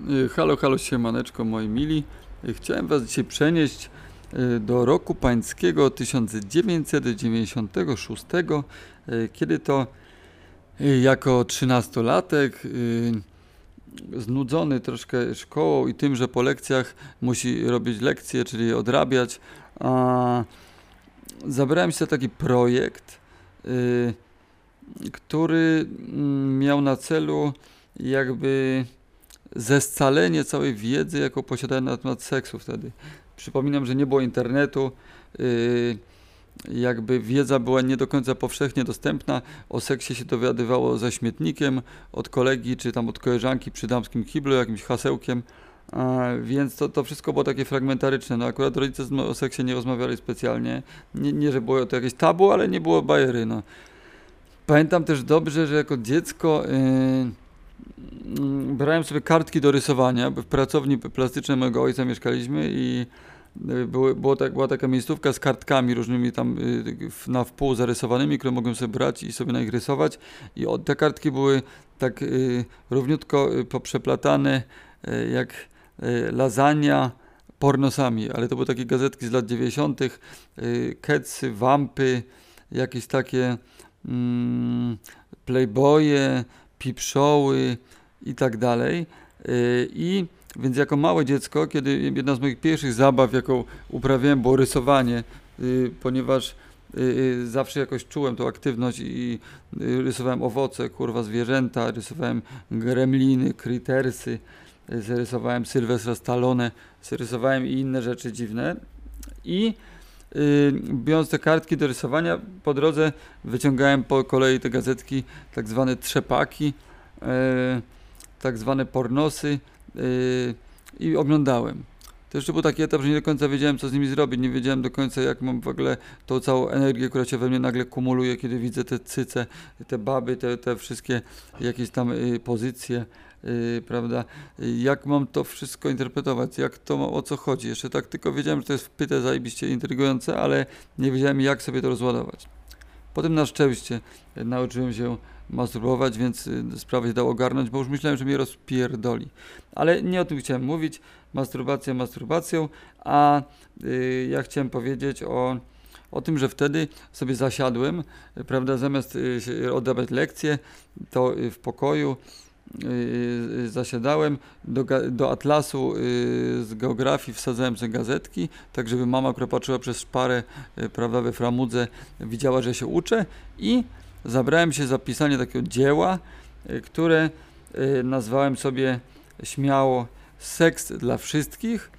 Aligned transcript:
Y, 0.00 0.28
halo, 0.28 0.56
halo, 0.56 0.78
siemaneczko 0.78 1.44
moi 1.44 1.68
mili. 1.68 2.04
Y, 2.48 2.54
Chciałem 2.54 2.86
was 2.86 3.02
dzisiaj 3.02 3.24
przenieść 3.24 3.90
y, 4.34 4.60
do 4.60 4.84
roku 4.84 5.14
pańskiego 5.14 5.90
1996, 5.90 8.24
y, 9.08 9.28
kiedy 9.32 9.58
to 9.58 9.86
jako 11.02 11.44
trzynastolatek 11.44 12.62
znudzony 14.16 14.80
troszkę 14.80 15.34
szkołą 15.34 15.86
i 15.86 15.94
tym, 15.94 16.16
że 16.16 16.28
po 16.28 16.42
lekcjach 16.42 16.94
musi 17.20 17.66
robić 17.66 18.00
lekcje, 18.00 18.44
czyli 18.44 18.74
odrabiać, 18.74 19.40
zabrałem 21.48 21.92
się 21.92 21.98
za 21.98 22.06
taki 22.06 22.28
projekt, 22.28 23.18
który 25.12 25.86
mm, 26.08 26.58
miał 26.58 26.80
na 26.80 26.96
celu 26.96 27.52
jakby 27.96 28.84
zescalenie 29.56 30.44
całej 30.44 30.74
wiedzy, 30.74 31.18
jaką 31.18 31.42
posiadałem 31.42 31.84
na 31.84 31.96
temat 31.96 32.22
seksu 32.22 32.58
wtedy. 32.58 32.90
Przypominam, 33.36 33.86
że 33.86 33.94
nie 33.94 34.06
było 34.06 34.20
internetu, 34.20 34.92
yy, 35.38 35.98
jakby 36.68 37.20
wiedza 37.20 37.58
była 37.58 37.80
nie 37.80 37.96
do 37.96 38.06
końca 38.06 38.34
powszechnie 38.34 38.84
dostępna. 38.84 39.42
O 39.68 39.80
seksie 39.80 40.14
się 40.14 40.24
dowiadywało 40.24 40.98
ze 40.98 41.12
śmietnikiem, 41.12 41.82
od 42.12 42.28
kolegi 42.28 42.76
czy 42.76 42.92
tam 42.92 43.08
od 43.08 43.18
koleżanki 43.18 43.70
przy 43.70 43.86
damskim 43.86 44.24
kiblu, 44.24 44.54
jakimś 44.54 44.82
hasełkiem. 44.82 45.42
Więc 46.42 46.76
to, 46.76 46.88
to 46.88 47.04
wszystko 47.04 47.32
było 47.32 47.44
takie 47.44 47.64
fragmentaryczne. 47.64 48.36
No 48.36 48.44
akurat 48.44 48.76
rodzice 48.76 49.02
o 49.28 49.34
seksie 49.34 49.64
nie 49.64 49.74
rozmawiali 49.74 50.16
specjalnie. 50.16 50.82
Nie, 51.14 51.32
nie 51.32 51.52
że 51.52 51.60
było 51.60 51.86
to 51.86 51.96
jakieś 51.96 52.14
tabu, 52.14 52.50
ale 52.50 52.68
nie 52.68 52.80
było 52.80 53.02
bajery. 53.02 53.46
No. 53.46 53.62
Pamiętam 54.66 55.04
też 55.04 55.22
dobrze, 55.22 55.66
że 55.66 55.74
jako 55.74 55.96
dziecko 55.96 56.64
yy, 56.66 57.30
brałem 58.66 59.04
sobie 59.04 59.20
kartki 59.20 59.60
do 59.60 59.70
rysowania, 59.70 60.30
w 60.30 60.44
pracowni 60.44 60.98
plastycznej 60.98 61.56
mojego 61.56 61.82
ojca 61.82 62.04
mieszkaliśmy 62.04 62.68
i 62.72 63.06
y, 63.70 63.86
były, 63.86 64.14
było 64.14 64.36
tak, 64.36 64.52
była 64.52 64.68
taka 64.68 64.88
miejscówka 64.88 65.32
z 65.32 65.40
kartkami 65.40 65.94
różnymi 65.94 66.32
tam 66.32 66.56
w- 67.10 67.28
na 67.28 67.44
wpół 67.44 67.74
zarysowanymi, 67.74 68.38
które 68.38 68.50
mogłem 68.50 68.74
sobie 68.74 68.92
brać 68.92 69.22
i 69.22 69.32
sobie 69.32 69.52
na 69.52 69.60
nich 69.60 69.70
rysować 69.70 70.18
i 70.56 70.66
te 70.84 70.96
kartki 70.96 71.30
były 71.30 71.62
tak 71.98 72.22
y, 72.22 72.64
równiutko 72.90 73.50
poprzeplatane 73.70 74.62
jak 75.32 75.54
lasagna 76.32 77.10
pornosami, 77.58 78.30
ale 78.30 78.48
to 78.48 78.54
były 78.56 78.66
takie 78.66 78.86
gazetki 78.86 79.26
z 79.26 79.32
lat 79.32 79.46
90., 79.46 80.00
y, 80.58 80.96
kecy, 81.00 81.52
wampy, 81.52 82.22
jakieś 82.72 83.06
takie 83.06 83.56
mm, 84.08 84.96
playboye, 85.46 86.44
pipszoły 86.82 87.76
i 88.22 88.34
tak 88.34 88.56
dalej. 88.56 89.06
Y, 89.48 89.88
I 89.94 90.26
więc 90.56 90.76
jako 90.76 90.96
małe 90.96 91.24
dziecko, 91.24 91.66
kiedy 91.66 92.12
jedna 92.16 92.34
z 92.34 92.40
moich 92.40 92.60
pierwszych 92.60 92.92
zabaw, 92.92 93.32
jaką 93.32 93.64
uprawiałem, 93.88 94.42
było 94.42 94.56
rysowanie, 94.56 95.24
y, 95.60 95.90
ponieważ 96.00 96.54
y, 96.98 97.46
zawsze 97.46 97.80
jakoś 97.80 98.04
czułem 98.06 98.36
tą 98.36 98.48
aktywność 98.48 98.98
i 99.00 99.38
rysowałem 99.80 100.42
owoce, 100.42 100.90
kurwa 100.90 101.22
zwierzęta, 101.22 101.90
rysowałem 101.90 102.42
gremliny, 102.70 103.54
kritersy, 103.54 104.38
y, 104.92 105.02
zarysowałem 105.02 105.66
Sylwestra 105.66 106.14
Stallone, 106.14 106.70
zarysowałem 107.02 107.66
i 107.66 107.72
inne 107.72 108.02
rzeczy 108.02 108.32
dziwne. 108.32 108.76
I 109.44 109.74
biorąc 110.92 111.28
te 111.28 111.38
kartki 111.38 111.76
do 111.76 111.86
rysowania, 111.86 112.38
po 112.64 112.74
drodze 112.74 113.12
wyciągałem 113.44 114.04
po 114.04 114.24
kolei 114.24 114.60
te 114.60 114.70
gazetki, 114.70 115.24
tak 115.54 115.68
zwane 115.68 115.96
trzepaki, 115.96 116.72
e, 117.22 117.80
tak 118.40 118.58
zwane 118.58 118.86
pornosy 118.86 119.58
y, 119.96 120.54
i 121.00 121.16
oglądałem. 121.16 121.82
To 122.32 122.38
jeszcze 122.38 122.52
był 122.52 122.62
taki 122.62 122.82
etap, 122.82 123.02
że 123.02 123.08
nie 123.08 123.14
do 123.14 123.22
końca 123.22 123.48
wiedziałem, 123.48 123.78
co 123.78 123.88
z 123.88 123.92
nimi 123.92 124.06
zrobić. 124.06 124.40
Nie 124.40 124.50
wiedziałem 124.50 124.82
do 124.82 124.90
końca, 124.90 125.22
jak 125.22 125.42
mam 125.42 125.60
w 125.60 125.68
ogóle 125.68 125.96
tą 126.26 126.40
całą 126.40 126.68
energię, 126.68 127.08
która 127.08 127.24
się 127.24 127.38
we 127.38 127.48
mnie 127.48 127.58
nagle 127.58 127.84
kumuluje, 127.84 128.36
kiedy 128.36 128.58
widzę 128.58 128.84
te 128.84 128.98
cyce, 128.98 129.46
te 129.86 129.98
baby, 129.98 130.36
te, 130.36 130.58
te 130.58 130.76
wszystkie 130.76 131.22
jakieś 131.60 131.90
tam 131.90 132.12
y, 132.12 132.40
pozycje, 132.40 133.04
y, 133.44 133.82
prawda? 133.86 134.24
Y, 134.60 134.70
Jak 134.70 135.06
mam 135.06 135.26
to 135.26 135.44
wszystko 135.44 135.88
interpretować? 135.88 136.58
Jak 136.58 136.78
to, 136.78 137.12
o 137.12 137.22
co 137.22 137.36
chodzi? 137.36 137.68
Jeszcze 137.68 137.90
tak 137.90 138.06
tylko 138.06 138.32
wiedziałem, 138.32 138.60
że 138.60 138.66
to 138.66 138.72
jest 138.72 138.86
wpyte 138.86 139.20
zajebiście 139.20 139.68
intrygujące, 139.68 140.36
ale 140.36 140.66
nie 140.98 141.12
wiedziałem, 141.12 141.40
jak 141.40 141.62
sobie 141.62 141.82
to 141.82 141.88
rozładować. 141.88 142.48
Potem 143.14 143.34
na 143.34 143.46
szczęście 143.46 144.00
nauczyłem 144.36 144.92
się 144.92 145.16
masturbować, 145.50 146.18
więc 146.18 146.46
y, 146.46 146.64
sprawę 146.76 147.12
się 147.12 147.22
ogarnąć, 147.22 147.70
bo 147.70 147.78
już 147.78 147.88
myślałem, 147.88 148.18
że 148.18 148.24
mnie 148.24 148.36
rozpierdoli. 148.36 149.28
Ale 149.74 150.02
nie 150.02 150.20
o 150.20 150.24
tym 150.24 150.38
chciałem 150.38 150.64
mówić. 150.64 151.00
Masturbacja 151.34 151.94
masturbacją, 151.94 152.68
a 152.98 153.42
y, 153.84 154.28
ja 154.30 154.42
chciałem 154.42 154.70
powiedzieć 154.70 155.22
o, 155.22 155.56
o 156.10 156.20
tym, 156.20 156.38
że 156.38 156.48
wtedy 156.48 156.88
sobie 157.12 157.34
zasiadłem, 157.34 158.04
prawda, 158.46 158.76
zamiast 158.76 159.16
y, 159.16 159.40
się 159.40 159.72
oddawać 159.72 160.10
lekcje, 160.10 160.58
to 161.10 161.38
y, 161.38 161.50
w 161.50 161.58
pokoju 161.58 162.16
zasiadałem, 163.66 164.38
do, 164.64 164.84
do 165.10 165.30
atlasu 165.30 165.94
z 166.62 166.74
geografii 166.74 167.34
wsadzałem 167.34 167.76
sobie 167.76 167.92
gazetki, 167.92 168.48
tak 168.72 168.88
żeby 168.88 169.06
mama, 169.06 169.32
która 169.32 169.46
patrzyła 169.46 169.78
przez 169.78 170.00
szparę, 170.00 170.42
prawda, 170.92 171.20
we 171.20 171.32
framudze, 171.32 171.88
widziała, 172.20 172.62
że 172.62 172.74
się 172.74 172.86
uczę 172.86 173.26
i 173.58 173.84
zabrałem 174.24 174.72
się 174.72 174.86
za 174.86 174.98
pisanie 174.98 175.38
takiego 175.38 175.68
dzieła, 175.68 176.18
y, 176.70 176.80
które 176.80 177.30
y, 177.74 178.02
nazwałem 178.02 178.56
sobie 178.56 179.00
śmiało 179.42 180.06
Seks 180.38 180.92
dla 180.92 181.18
wszystkich. 181.18 181.90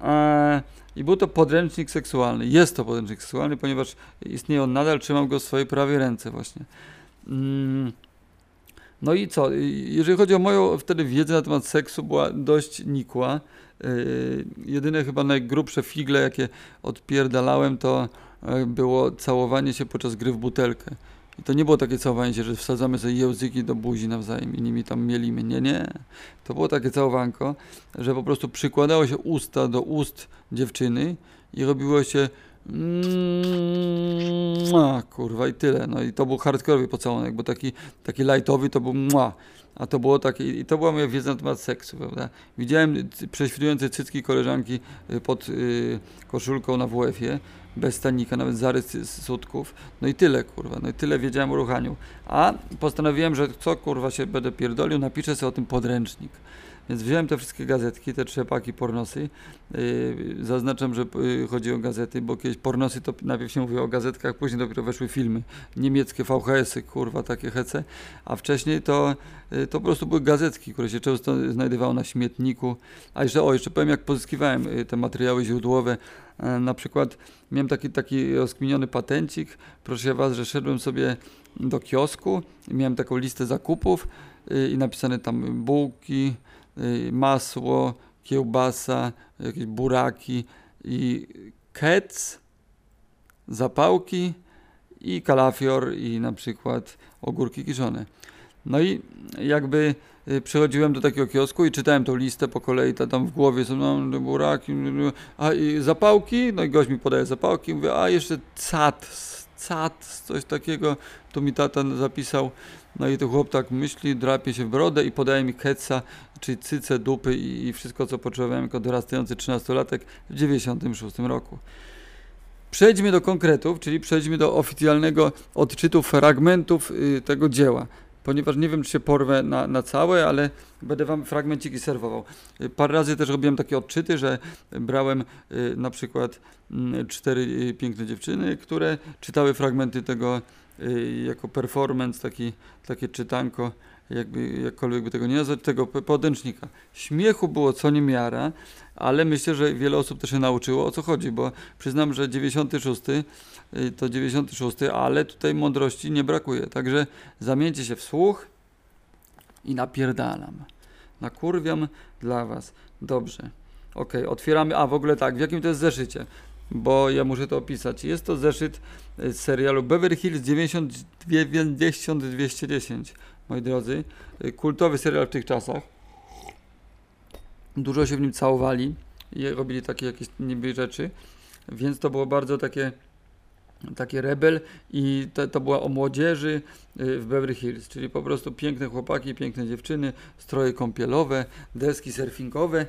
E, 0.00 0.62
I 0.96 1.04
był 1.04 1.16
to 1.16 1.28
podręcznik 1.28 1.90
seksualny. 1.90 2.46
Jest 2.46 2.76
to 2.76 2.84
podręcznik 2.84 3.20
seksualny, 3.20 3.56
ponieważ 3.56 3.96
istnieje 4.26 4.62
on 4.62 4.72
nadal, 4.72 5.00
trzymam 5.00 5.28
go 5.28 5.38
w 5.38 5.42
swojej 5.42 5.66
prawej 5.66 5.98
ręce 5.98 6.30
właśnie. 6.30 6.64
Mm. 7.26 7.92
No 9.02 9.14
i 9.14 9.28
co? 9.28 9.50
Jeżeli 9.84 10.18
chodzi 10.18 10.34
o 10.34 10.38
moją 10.38 10.78
wtedy 10.78 11.04
wiedzę 11.04 11.34
na 11.34 11.42
temat 11.42 11.66
seksu, 11.66 12.02
była 12.02 12.30
dość 12.30 12.86
nikła. 12.86 13.40
Yy, 13.84 14.44
jedyne 14.66 15.04
chyba 15.04 15.24
najgrubsze 15.24 15.82
figle, 15.82 16.20
jakie 16.20 16.48
odpierdalałem, 16.82 17.78
to 17.78 18.08
e, 18.42 18.66
było 18.66 19.10
całowanie 19.10 19.72
się 19.72 19.86
podczas 19.86 20.16
gry 20.16 20.32
w 20.32 20.36
butelkę. 20.36 20.90
I 21.38 21.42
to 21.42 21.52
nie 21.52 21.64
było 21.64 21.76
takie 21.76 21.98
całowanie 21.98 22.32
że 22.32 22.56
wsadzamy 22.56 22.98
sobie 22.98 23.12
języki 23.12 23.64
do 23.64 23.74
buzi 23.74 24.08
nawzajem 24.08 24.56
i 24.56 24.62
nimi 24.62 24.84
tam 24.84 25.00
mielimy. 25.00 25.42
Nie, 25.42 25.60
nie. 25.60 25.86
To 26.44 26.54
było 26.54 26.68
takie 26.68 26.90
całowanko, 26.90 27.54
że 27.98 28.14
po 28.14 28.22
prostu 28.22 28.48
przykładało 28.48 29.06
się 29.06 29.18
usta 29.18 29.68
do 29.68 29.82
ust 29.82 30.28
dziewczyny 30.52 31.16
i 31.54 31.64
robiło 31.64 32.04
się 32.04 32.28
Mua, 34.70 35.02
kurwa 35.02 35.48
i 35.48 35.54
tyle. 35.54 35.86
No 35.86 36.02
i 36.02 36.12
to 36.12 36.26
był 36.26 36.38
hardkorowy 36.38 36.88
pocałunek, 36.88 37.34
bo 37.34 37.42
taki, 37.42 37.72
taki 38.04 38.22
lightowy 38.22 38.70
to 38.70 38.80
był 38.80 38.94
mua. 38.94 39.32
A 39.78 39.86
to 39.86 39.98
było 39.98 40.18
takie, 40.18 40.44
i 40.44 40.64
to 40.64 40.78
była 40.78 40.92
moja 40.92 41.08
wiedza 41.08 41.30
na 41.30 41.36
temat 41.36 41.60
seksu, 41.60 41.96
prawda? 41.96 42.28
Widziałem 42.58 43.08
prześwitujące 43.32 43.90
cycki 43.90 44.22
koleżanki 44.22 44.80
y, 45.10 45.20
pod 45.20 45.48
y, 45.48 46.00
koszulką 46.28 46.76
na 46.76 46.86
WF-ie, 46.86 47.40
bez 47.76 47.94
stanika, 47.94 48.36
nawet 48.36 48.56
zarys 48.56 49.22
sutków. 49.22 49.74
No 50.02 50.08
i 50.08 50.14
tyle, 50.14 50.44
kurwa, 50.44 50.78
no 50.82 50.88
i 50.88 50.92
tyle 50.94 51.18
wiedziałem 51.18 51.52
o 51.52 51.56
ruchaniu. 51.56 51.96
A 52.26 52.54
postanowiłem, 52.80 53.34
że 53.34 53.48
co, 53.60 53.76
kurwa, 53.76 54.10
się 54.10 54.26
będę 54.26 54.52
pierdolił, 54.52 54.98
napiszę 54.98 55.36
sobie 55.36 55.48
o 55.48 55.52
tym 55.52 55.66
podręcznik. 55.66 56.32
Więc 56.88 57.02
wziąłem 57.02 57.26
te 57.26 57.36
wszystkie 57.36 57.66
gazetki, 57.66 58.14
te 58.14 58.24
trzepaki, 58.24 58.72
pornosy. 58.72 59.28
Yy, 59.74 60.36
zaznaczam, 60.40 60.94
że 60.94 61.04
yy, 61.14 61.46
chodzi 61.48 61.72
o 61.72 61.78
gazety, 61.78 62.22
bo 62.22 62.36
kiedyś 62.36 62.58
pornosy 62.58 63.00
to 63.00 63.14
najpierw 63.22 63.52
się 63.52 63.60
mówiło 63.60 63.82
o 63.82 63.88
gazetkach, 63.88 64.36
później 64.36 64.58
dopiero 64.58 64.82
weszły 64.82 65.08
filmy. 65.08 65.42
Niemieckie 65.76 66.24
VHS-y, 66.24 66.82
kurwa, 66.82 67.22
takie 67.22 67.50
hece. 67.50 67.84
A 68.24 68.36
wcześniej 68.36 68.82
to, 68.82 69.16
yy, 69.50 69.66
to 69.66 69.80
po 69.80 69.84
prostu 69.84 70.06
były 70.06 70.20
gazetki, 70.20 70.72
które 70.72 70.90
się 70.90 71.00
często 71.00 71.52
znajdowały 71.52 71.94
na 71.94 72.04
śmietniku. 72.04 72.76
A 73.14 73.22
jeszcze, 73.22 73.42
o, 73.42 73.52
jeszcze 73.52 73.70
powiem, 73.70 73.88
jak 73.88 74.04
pozyskiwałem 74.04 74.66
te 74.88 74.96
materiały 74.96 75.44
źródłowe. 75.44 75.96
Yy, 76.42 76.60
na 76.60 76.74
przykład 76.74 77.18
miałem 77.52 77.68
taki, 77.68 77.90
taki 77.90 78.34
rozkminiony 78.34 78.86
patencik. 78.86 79.58
Proszę 79.84 80.14
was, 80.14 80.32
że 80.32 80.44
szedłem 80.44 80.78
sobie 80.78 81.16
do 81.60 81.80
kiosku 81.80 82.42
miałem 82.70 82.96
taką 82.96 83.16
listę 83.16 83.46
zakupów 83.46 84.08
i 84.72 84.78
napisane 84.78 85.18
tam 85.18 85.64
bułki, 85.64 86.34
y, 86.34 86.48
masło, 87.12 87.94
kiełbasa, 88.22 89.12
jakieś 89.40 89.66
buraki 89.66 90.44
i 90.84 91.26
kec, 91.72 92.40
zapałki 93.48 94.32
i 95.00 95.22
kalafior 95.22 95.94
i 95.96 96.20
na 96.20 96.32
przykład 96.32 96.98
ogórki 97.22 97.64
kiszone. 97.64 98.06
No 98.66 98.80
i 98.80 99.00
jakby 99.38 99.94
y, 100.28 100.40
przychodziłem 100.40 100.92
do 100.92 101.00
takiego 101.00 101.26
kiosku 101.26 101.64
i 101.64 101.70
czytałem 101.70 102.04
tą 102.04 102.16
listę 102.16 102.48
po 102.48 102.60
kolei, 102.60 102.94
ta 102.94 103.06
tam 103.06 103.26
w 103.26 103.30
głowie 103.30 103.64
są 103.64 104.00
no, 104.00 104.20
buraki, 104.20 104.72
a 105.38 105.52
i 105.52 105.80
zapałki, 105.80 106.52
no 106.52 106.64
i 106.64 106.70
gość 106.70 106.90
mi 106.90 106.98
podaje 106.98 107.26
zapałki, 107.26 107.74
mówię, 107.74 107.94
a 107.94 108.08
jeszcze 108.08 108.38
cat, 108.54 109.06
cat, 109.56 110.22
coś 110.26 110.44
takiego, 110.44 110.96
tu 111.32 111.42
mi 111.42 111.52
tata 111.52 111.96
zapisał, 111.96 112.50
no 112.96 113.08
i 113.08 113.18
to 113.18 113.28
chłop 113.28 113.50
tak 113.50 113.70
myśli, 113.70 114.16
drapie 114.16 114.54
się 114.54 114.64
w 114.64 114.68
brodę 114.68 115.04
i 115.04 115.12
podaje 115.12 115.44
mi 115.44 115.54
keca 115.54 116.02
czyli 116.40 116.58
cyce, 116.58 116.98
dupy 116.98 117.34
i, 117.34 117.68
i 117.68 117.72
wszystko, 117.72 118.06
co 118.06 118.18
potrzebowałem 118.18 118.64
jako 118.64 118.80
dorastający 118.80 119.36
13-latek 119.36 119.98
w 120.30 120.34
96 120.34 121.18
roku. 121.18 121.58
Przejdźmy 122.70 123.12
do 123.12 123.20
konkretów, 123.20 123.80
czyli 123.80 124.00
przejdźmy 124.00 124.38
do 124.38 124.56
oficjalnego 124.56 125.32
odczytu 125.54 126.02
fragmentów 126.02 126.90
y, 126.90 127.22
tego 127.24 127.48
dzieła. 127.48 127.86
Ponieważ 128.24 128.56
nie 128.56 128.68
wiem, 128.68 128.82
czy 128.82 128.90
się 128.90 129.00
porwę 129.00 129.42
na, 129.42 129.66
na 129.66 129.82
całe, 129.82 130.26
ale 130.26 130.50
będę 130.82 131.04
wam 131.04 131.24
fragmenciki 131.24 131.78
serwował. 131.78 132.24
Y, 132.60 132.68
parę 132.68 132.94
razy 132.94 133.16
też 133.16 133.28
robiłem 133.28 133.56
takie 133.56 133.78
odczyty, 133.78 134.18
że 134.18 134.38
brałem 134.70 135.24
y, 135.52 135.74
na 135.76 135.90
przykład 135.90 136.40
mm, 136.70 137.06
cztery 137.06 137.40
y, 137.40 137.74
piękne 137.74 138.06
dziewczyny, 138.06 138.56
które 138.56 138.98
czytały 139.20 139.54
fragmenty 139.54 140.02
tego 140.02 140.42
y, 140.80 141.24
jako 141.26 141.48
performance, 141.48 142.20
taki, 142.20 142.52
takie 142.86 143.08
czytanko 143.08 143.72
jakby, 144.10 144.48
jakkolwiek 144.48 145.04
by 145.04 145.10
tego 145.10 145.26
nie 145.26 145.36
nazwać, 145.36 145.62
tego 145.62 145.86
podręcznika. 145.86 146.68
Śmiechu 146.92 147.48
było 147.48 147.72
co 147.72 147.90
niemiara, 147.90 148.52
ale 148.96 149.24
myślę, 149.24 149.54
że 149.54 149.74
wiele 149.74 149.96
osób 149.96 150.20
też 150.20 150.30
się 150.30 150.38
nauczyło 150.38 150.86
o 150.86 150.90
co 150.90 151.02
chodzi, 151.02 151.32
bo 151.32 151.52
przyznam, 151.78 152.14
że 152.14 152.28
96 152.28 153.02
y, 153.08 153.24
to 153.96 154.08
96, 154.08 154.82
ale 154.82 155.24
tutaj 155.24 155.54
mądrości 155.54 156.10
nie 156.10 156.24
brakuje. 156.24 156.66
Także 156.66 157.06
zamieńcie 157.40 157.84
się 157.84 157.96
w 157.96 158.02
słuch 158.02 158.46
i 159.64 159.74
napierdalam. 159.74 160.64
Nakurwiam 161.20 161.88
dla 162.20 162.46
was. 162.46 162.72
Dobrze. 163.02 163.50
Ok, 163.94 164.12
otwieramy. 164.28 164.76
A 164.76 164.86
w 164.86 164.94
ogóle 164.94 165.16
tak, 165.16 165.36
w 165.36 165.40
jakim 165.40 165.62
to 165.62 165.68
jest 165.68 165.80
zeszycie? 165.80 166.26
Bo 166.70 167.10
ja 167.10 167.24
muszę 167.24 167.46
to 167.46 167.56
opisać. 167.56 168.04
Jest 168.04 168.24
to 168.24 168.36
zeszyt 168.36 168.80
y, 169.18 169.32
z 169.32 169.40
serialu 169.40 169.82
Beverly 169.82 170.16
Hills 170.16 170.42
90210 170.42 173.14
moi 173.48 173.62
drodzy. 173.62 174.04
Y, 174.44 174.52
kultowy 174.52 174.98
serial 174.98 175.26
w 175.26 175.30
tych 175.30 175.44
czasach. 175.44 175.82
Dużo 177.76 178.06
się 178.06 178.16
w 178.16 178.20
nim 178.20 178.32
całowali 178.32 178.94
i 179.32 179.48
robili 179.48 179.82
takie 179.82 180.06
jakieś 180.06 180.28
niby 180.40 180.74
rzeczy, 180.74 181.10
więc 181.68 181.98
to 181.98 182.10
było 182.10 182.26
bardzo 182.26 182.58
takie 182.58 182.92
takie 183.96 184.20
rebel 184.20 184.60
i 184.92 185.28
to, 185.34 185.48
to 185.48 185.60
była 185.60 185.82
o 185.82 185.88
młodzieży 185.88 186.62
y, 187.00 187.18
w 187.18 187.26
Beverly 187.26 187.54
Hills, 187.54 187.88
czyli 187.88 188.10
po 188.10 188.22
prostu 188.22 188.52
piękne 188.52 188.86
chłopaki, 188.86 189.34
piękne 189.34 189.66
dziewczyny, 189.66 190.12
stroje 190.38 190.72
kąpielowe, 190.72 191.44
deski 191.74 192.12
surfingowe 192.12 192.86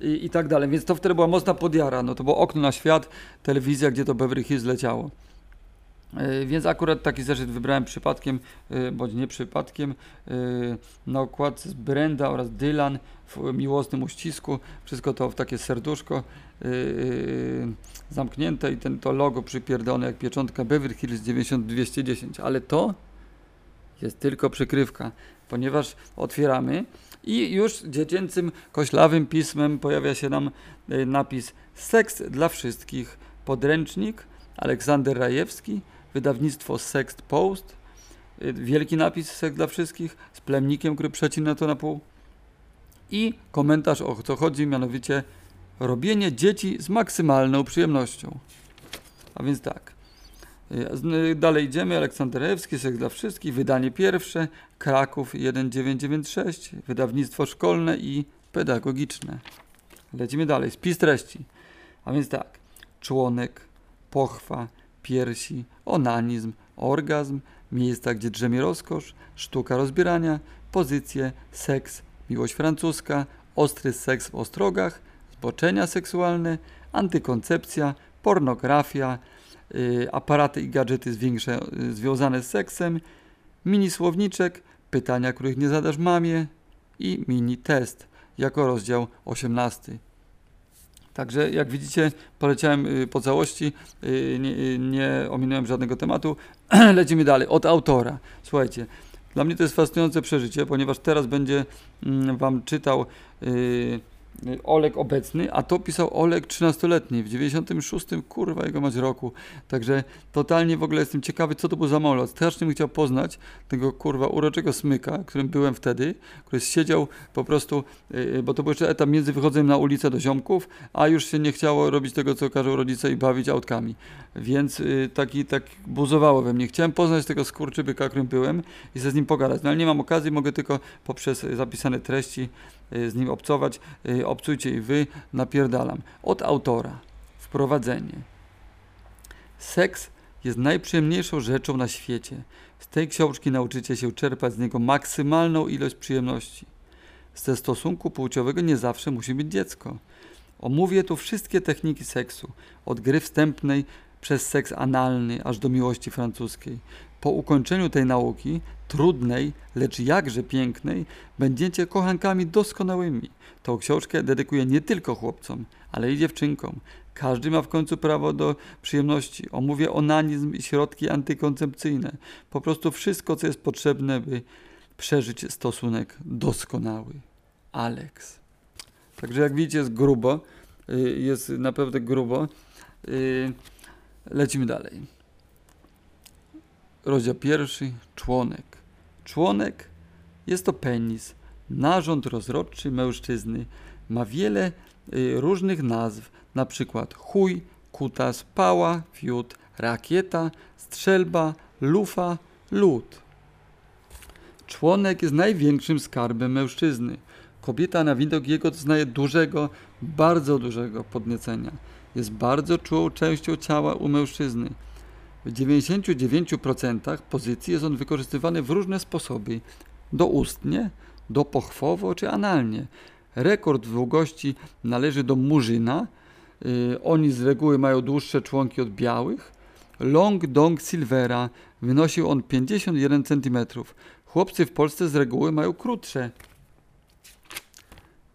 i, 0.00 0.24
i 0.24 0.30
tak 0.30 0.48
dalej. 0.48 0.68
Więc 0.68 0.84
to 0.84 0.94
wtedy 0.94 1.14
była 1.14 1.26
mocna 1.26 1.54
podjara. 1.54 2.02
No 2.02 2.14
to 2.14 2.24
było 2.24 2.36
okno 2.36 2.62
na 2.62 2.72
świat, 2.72 3.08
telewizja, 3.42 3.90
gdzie 3.90 4.04
to 4.04 4.14
Beverly 4.14 4.44
Hills 4.44 4.64
leciało. 4.64 5.10
E, 6.16 6.46
więc 6.46 6.66
akurat 6.66 7.02
taki 7.02 7.22
zeszyt 7.22 7.50
wybrałem 7.50 7.84
przypadkiem, 7.84 8.40
e, 8.70 8.92
bądź 8.92 9.14
nie 9.14 9.26
przypadkiem. 9.26 9.94
E, 10.28 10.34
na 11.06 11.20
okładce 11.20 11.68
Brenda 11.74 12.30
oraz 12.30 12.50
Dylan 12.50 12.98
w 13.26 13.52
miłosnym 13.54 14.02
uścisku. 14.02 14.58
Wszystko 14.84 15.14
to 15.14 15.30
w 15.30 15.34
takie 15.34 15.58
serduszko 15.58 16.22
zamknięte 18.10 18.72
i 18.72 18.76
ten, 18.76 18.98
to 18.98 19.12
logo 19.12 19.42
przypierdolone 19.42 20.06
jak 20.06 20.18
pieczątka 20.18 20.64
Beverly 20.64 20.94
Hills 20.94 21.20
9210. 21.20 22.40
Ale 22.40 22.60
to 22.60 22.94
jest 24.02 24.20
tylko 24.20 24.50
przykrywka, 24.50 25.12
ponieważ 25.48 25.96
otwieramy 26.16 26.84
i 27.24 27.52
już 27.52 27.82
dziecięcym 27.82 28.52
koślawym 28.72 29.26
pismem 29.26 29.78
pojawia 29.78 30.14
się 30.14 30.28
nam 30.28 30.50
napis 31.06 31.52
Seks 31.74 32.22
dla 32.22 32.48
wszystkich. 32.48 33.18
Podręcznik 33.44 34.24
Aleksander 34.56 35.18
Rajewski 35.18 35.80
wydawnictwo 36.18 36.78
Sext 36.78 37.22
Post, 37.22 37.76
y, 38.42 38.52
wielki 38.52 38.96
napis 38.96 39.30
Seks 39.30 39.56
dla 39.56 39.66
wszystkich 39.66 40.16
z 40.32 40.40
plemnikiem, 40.40 40.94
który 40.94 41.10
przecina 41.10 41.54
to 41.54 41.66
na 41.66 41.76
pół 41.76 42.00
i 43.10 43.34
komentarz 43.50 44.02
o 44.02 44.22
co 44.22 44.36
chodzi, 44.36 44.66
mianowicie 44.66 45.22
robienie 45.80 46.32
dzieci 46.32 46.76
z 46.80 46.88
maksymalną 46.88 47.64
przyjemnością. 47.64 48.38
A 49.34 49.42
więc 49.42 49.60
tak. 49.60 49.92
Y, 50.72 51.08
y, 51.30 51.34
dalej 51.34 51.64
idziemy. 51.64 51.96
Aleksander 51.96 52.42
Ewski, 52.42 52.78
Seks 52.78 52.98
dla 52.98 53.08
wszystkich, 53.08 53.54
wydanie 53.54 53.90
pierwsze, 53.90 54.48
Kraków 54.78 55.32
1996, 55.32 56.70
wydawnictwo 56.86 57.46
szkolne 57.46 57.96
i 57.96 58.24
pedagogiczne. 58.52 59.38
Lecimy 60.12 60.46
dalej. 60.46 60.70
Spis 60.70 60.98
treści. 60.98 61.44
A 62.04 62.12
więc 62.12 62.28
tak. 62.28 62.58
Członek, 63.00 63.60
pochwa, 64.10 64.68
piersi, 65.08 65.64
onanizm, 65.86 66.52
orgazm, 66.76 67.40
miejsca, 67.72 68.14
gdzie 68.14 68.30
drzemie 68.30 68.60
rozkosz, 68.60 69.14
sztuka 69.34 69.76
rozbierania, 69.76 70.40
pozycje, 70.72 71.32
seks, 71.52 72.02
miłość 72.30 72.54
francuska, 72.54 73.26
ostry 73.56 73.92
seks 73.92 74.28
w 74.28 74.34
ostrogach, 74.34 75.00
zboczenia 75.32 75.86
seksualne, 75.86 76.58
antykoncepcja, 76.92 77.94
pornografia, 78.22 79.18
yy, 79.74 80.08
aparaty 80.12 80.62
i 80.62 80.68
gadżety 80.68 81.12
zwiększe, 81.12 81.60
yy, 81.72 81.92
związane 81.92 82.42
z 82.42 82.46
seksem, 82.46 83.00
mini 83.64 83.90
słowniczek, 83.90 84.62
pytania, 84.90 85.32
których 85.32 85.56
nie 85.56 85.68
zadasz 85.68 85.98
mamie 85.98 86.46
i 86.98 87.24
mini 87.28 87.56
test 87.56 88.06
jako 88.38 88.66
rozdział 88.66 89.06
18. 89.24 89.98
Także 91.18 91.50
jak 91.50 91.70
widzicie, 91.70 92.12
poleciałem 92.38 92.86
y, 92.86 93.06
po 93.06 93.20
całości, 93.20 93.72
y, 94.04 94.38
nie, 94.40 94.50
y, 94.50 94.78
nie 94.78 95.26
ominąłem 95.30 95.66
żadnego 95.66 95.96
tematu. 95.96 96.36
Lecimy 96.94 97.24
dalej. 97.24 97.48
Od 97.48 97.66
autora. 97.66 98.18
Słuchajcie, 98.42 98.86
dla 99.34 99.44
mnie 99.44 99.56
to 99.56 99.62
jest 99.62 99.76
fascynujące 99.76 100.22
przeżycie, 100.22 100.66
ponieważ 100.66 100.98
teraz 100.98 101.26
będzie 101.26 101.64
mm, 102.06 102.36
Wam 102.36 102.62
czytał 102.62 103.06
Olek 104.64 104.96
obecny, 104.96 105.52
a 105.52 105.62
to 105.62 105.78
pisał 105.78 106.20
Olek 106.20 106.46
13-letni 106.46 107.22
w 107.22 107.28
96, 107.28 108.06
kurwa 108.28 108.66
jego 108.66 108.80
mać 108.80 108.94
roku. 108.94 109.32
Także 109.68 110.04
totalnie 110.32 110.76
w 110.76 110.82
ogóle 110.82 111.00
jestem 111.00 111.22
ciekawy, 111.22 111.54
co 111.54 111.68
to 111.68 111.76
był 111.76 111.88
za 111.88 112.00
molot. 112.00 112.30
Strasznie 112.30 112.66
bym 112.66 112.74
chciał 112.74 112.88
poznać 112.88 113.38
tego 113.68 113.92
kurwa 113.92 114.26
uroczego 114.26 114.72
smyka, 114.72 115.18
którym 115.26 115.48
byłem 115.48 115.74
wtedy, 115.74 116.14
który 116.44 116.60
siedział 116.60 117.08
po 117.34 117.44
prostu, 117.44 117.84
yy, 118.10 118.42
bo 118.42 118.54
to 118.54 118.62
był 118.62 118.70
jeszcze 118.70 118.88
etap 118.88 119.08
między 119.08 119.32
wychodzeniem 119.32 119.66
na 119.66 119.76
ulicę 119.76 120.10
do 120.10 120.20
ziomków, 120.20 120.68
a 120.92 121.08
już 121.08 121.26
się 121.26 121.38
nie 121.38 121.52
chciało 121.52 121.90
robić 121.90 122.14
tego, 122.14 122.34
co 122.34 122.50
każą 122.50 122.76
rodzice 122.76 123.10
i 123.10 123.16
bawić 123.16 123.48
autkami. 123.48 123.94
Więc 124.36 124.82
taki, 125.14 125.44
tak 125.44 125.62
buzowało 125.86 126.42
we 126.42 126.52
mnie. 126.52 126.66
Chciałem 126.66 126.92
poznać 126.92 127.26
tego 127.26 127.44
skurczybyka, 127.44 128.08
którym 128.08 128.26
byłem 128.26 128.62
i 128.94 128.98
ze 128.98 129.10
z 129.10 129.14
nim 129.14 129.26
pogadać. 129.26 129.62
No 129.62 129.70
ale 129.70 129.76
nie 129.76 129.86
mam 129.86 130.00
okazji, 130.00 130.30
mogę 130.30 130.52
tylko 130.52 130.80
poprzez 131.04 131.46
zapisane 131.56 132.00
treści 132.00 132.38
Y, 132.42 132.77
z 132.92 133.14
nim 133.14 133.30
obcować, 133.30 133.80
y, 134.08 134.26
obcujcie 134.26 134.70
i 134.70 134.80
wy, 134.80 135.06
napierdalam. 135.32 135.98
Od 136.22 136.42
autora. 136.42 136.98
Wprowadzenie. 137.38 138.14
Seks 139.58 140.10
jest 140.44 140.58
najprzyjemniejszą 140.58 141.40
rzeczą 141.40 141.76
na 141.76 141.88
świecie. 141.88 142.36
Z 142.78 142.86
tej 142.86 143.08
książki 143.08 143.50
nauczycie 143.50 143.96
się 143.96 144.12
czerpać 144.12 144.52
z 144.52 144.58
niego 144.58 144.78
maksymalną 144.78 145.68
ilość 145.68 145.94
przyjemności. 145.94 146.66
Ze 147.34 147.56
stosunku 147.56 148.10
płciowego 148.10 148.60
nie 148.60 148.76
zawsze 148.76 149.10
musi 149.10 149.34
być 149.34 149.52
dziecko. 149.52 149.96
Omówię 150.58 151.04
tu 151.04 151.16
wszystkie 151.16 151.60
techniki 151.60 152.04
seksu, 152.04 152.52
od 152.86 153.00
gry 153.00 153.20
wstępnej 153.20 153.84
przez 154.20 154.46
seks 154.46 154.72
analny 154.72 155.44
aż 155.44 155.58
do 155.58 155.68
miłości 155.68 156.10
francuskiej. 156.10 156.78
Po 157.20 157.30
ukończeniu 157.30 157.90
tej 157.90 158.06
nauki, 158.06 158.60
trudnej, 158.88 159.52
lecz 159.74 160.00
jakże 160.00 160.42
pięknej, 160.42 161.06
będziecie 161.38 161.86
kochankami 161.86 162.46
doskonałymi. 162.46 163.30
Tą 163.62 163.78
książkę 163.78 164.22
dedykuję 164.22 164.66
nie 164.66 164.80
tylko 164.80 165.14
chłopcom, 165.14 165.64
ale 165.92 166.12
i 166.12 166.18
dziewczynkom. 166.18 166.80
Każdy 167.14 167.50
ma 167.50 167.62
w 167.62 167.68
końcu 167.68 167.96
prawo 167.96 168.32
do 168.32 168.56
przyjemności. 168.82 169.50
Omówię 169.50 169.92
onanizm 169.92 170.54
i 170.54 170.62
środki 170.62 171.08
antykoncepcyjne. 171.08 172.16
Po 172.50 172.60
prostu 172.60 172.90
wszystko, 172.90 173.36
co 173.36 173.46
jest 173.46 173.62
potrzebne, 173.62 174.20
by 174.20 174.42
przeżyć 174.96 175.52
stosunek 175.52 176.16
doskonały. 176.24 177.14
Alex. 177.72 178.40
Także 179.20 179.42
jak 179.42 179.54
widzicie 179.54 179.78
jest 179.78 179.92
grubo. 179.92 180.40
Y, 180.90 181.18
jest 181.18 181.48
naprawdę 181.48 182.00
grubo. 182.00 182.48
Lecimy 184.30 184.66
dalej. 184.66 185.06
Rozdział 187.04 187.34
pierwszy. 187.34 187.92
Członek. 188.14 188.78
Członek 189.24 189.88
jest 190.46 190.66
to 190.66 190.72
penis, 190.72 191.34
narząd 191.70 192.26
rozrodczy 192.26 192.90
mężczyzny. 192.90 193.66
Ma 194.08 194.24
wiele 194.24 194.72
y, 195.14 195.40
różnych 195.40 195.82
nazw, 195.82 196.30
na 196.54 196.66
przykład 196.66 197.14
chuj, 197.14 197.62
kutas, 197.92 198.44
pała, 198.54 199.02
fiut, 199.12 199.54
rakieta, 199.78 200.50
strzelba, 200.76 201.54
lufa, 201.80 202.38
lód. 202.70 203.18
Członek 204.66 205.22
jest 205.22 205.34
największym 205.34 206.00
skarbem 206.00 206.52
mężczyzny. 206.52 207.16
Kobieta 207.60 208.04
na 208.04 208.14
widok 208.14 208.48
jego 208.48 208.70
doznaje 208.70 209.06
dużego, 209.06 209.70
bardzo 210.02 210.58
dużego 210.58 211.04
podniecenia. 211.04 211.70
Jest 212.18 212.30
bardzo 212.30 212.78
czułą 212.78 213.10
częścią 213.10 213.56
ciała 213.56 213.94
u 213.94 214.08
mężczyzny. 214.08 214.70
W 215.44 215.52
99% 215.52 217.18
pozycji 217.18 217.72
jest 217.72 217.84
on 217.84 217.96
wykorzystywany 217.96 218.62
w 218.62 218.70
różne 218.70 219.00
sposoby. 219.00 219.60
Doustnie, 220.12 220.90
dopochwowo 221.30 222.14
czy 222.14 222.30
analnie. 222.30 222.86
Rekord 223.36 223.86
długości 223.86 224.54
należy 224.84 225.24
do 225.24 225.36
murzyna. 225.36 226.06
Y, 226.66 227.02
oni 227.02 227.30
z 227.30 227.42
reguły 227.42 227.78
mają 227.78 228.00
dłuższe 228.00 228.42
członki 228.42 228.80
od 228.80 228.90
białych. 228.90 229.52
Long 230.00 230.46
Dong 230.46 230.82
Silvera 230.82 231.50
wynosił 231.82 232.28
on 232.28 232.42
51 232.42 233.24
cm. 233.24 233.58
Chłopcy 234.24 234.66
w 234.66 234.72
Polsce 234.72 235.08
z 235.08 235.16
reguły 235.16 235.52
mają 235.52 235.72
krótsze 235.72 236.30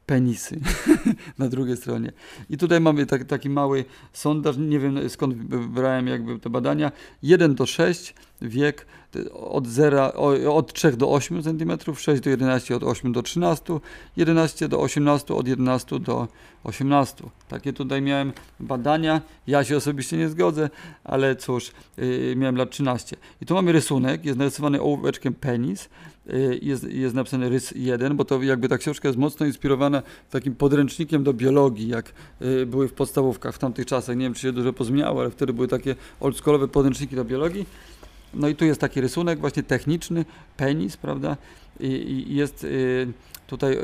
penisy 0.06 0.60
na 1.40 1.50
drugiej 1.50 1.78
stronie. 1.78 2.12
I 2.50 2.58
tutaj 2.58 2.82
mamy 2.82 3.06
tak, 3.06 3.24
taki 3.24 3.50
mały 3.50 3.86
sondaż, 4.14 4.58
nie 4.58 4.80
wiem 4.80 5.10
skąd 5.10 5.36
brałem 5.68 6.08
jakby 6.08 6.40
te 6.40 6.50
badania. 6.50 6.92
1 7.24 7.56
do 7.56 7.66
6 7.66 8.16
wiek 8.42 8.86
od, 9.34 9.68
0, 9.68 10.14
od 10.54 10.74
3 10.74 10.92
do 10.98 11.12
8 11.12 11.44
cm, 11.44 11.72
6 11.96 12.22
do 12.22 12.30
11 12.30 12.76
od 12.76 12.84
8 12.84 13.12
do 13.12 13.24
13, 13.24 13.80
11 14.18 14.68
do 14.68 14.80
18 14.80 15.34
od 15.34 15.48
11 15.48 16.00
do 16.00 16.28
18. 16.64 17.24
Takie 17.50 17.74
tutaj 17.74 18.02
miałem 18.02 18.34
badania. 18.60 19.22
Ja 19.48 19.64
się 19.64 19.78
osobiście 19.78 20.18
nie 20.18 20.30
zgodzę, 20.30 20.70
ale 21.04 21.36
cóż, 21.36 21.72
yy, 21.98 22.36
miałem 22.36 22.56
lat 22.56 22.70
13. 22.72 23.16
I 23.42 23.46
tu 23.46 23.54
mamy 23.54 23.72
rysunek, 23.72 24.26
jest 24.26 24.38
narysowany 24.38 24.82
ołóweczkiem 24.82 25.34
penis. 25.34 25.90
Y, 26.30 26.60
jest, 26.62 26.84
jest 26.84 27.16
napisany 27.16 27.50
rys 27.50 27.74
1, 27.76 28.18
bo 28.18 28.26
to 28.26 28.44
jakby 28.44 28.70
ta 28.70 28.78
książka 28.78 29.08
jest 29.08 29.20
mocno 29.20 29.46
inspirowana 29.46 30.04
takim 30.30 30.56
podręcznikiem 30.56 31.24
do 31.24 31.34
biologii, 31.34 31.88
jak 31.88 32.14
y, 32.42 32.66
były 32.66 32.88
w 32.88 32.94
podstawówkach 32.94 33.56
w 33.56 33.60
tamtych 33.60 33.86
czasach. 33.86 34.18
Nie 34.18 34.26
wiem, 34.26 34.34
czy 34.34 34.42
się 34.42 34.52
dużo 34.52 34.74
pozmieniało, 34.74 35.22
ale 35.22 35.32
wtedy 35.32 35.54
były 35.54 35.68
takie 35.68 35.96
oldschoolowe 36.20 36.68
podręczniki 36.68 37.16
do 37.16 37.26
biologii. 37.26 37.66
No 38.34 38.48
i 38.48 38.56
tu 38.56 38.66
jest 38.66 38.82
taki 38.82 39.02
rysunek 39.02 39.40
właśnie 39.40 39.64
techniczny, 39.64 40.26
penis, 40.58 40.98
prawda? 40.98 41.38
I, 41.80 41.88
i 41.88 42.36
jest 42.36 42.64
y, 42.64 43.08
tutaj 43.48 43.78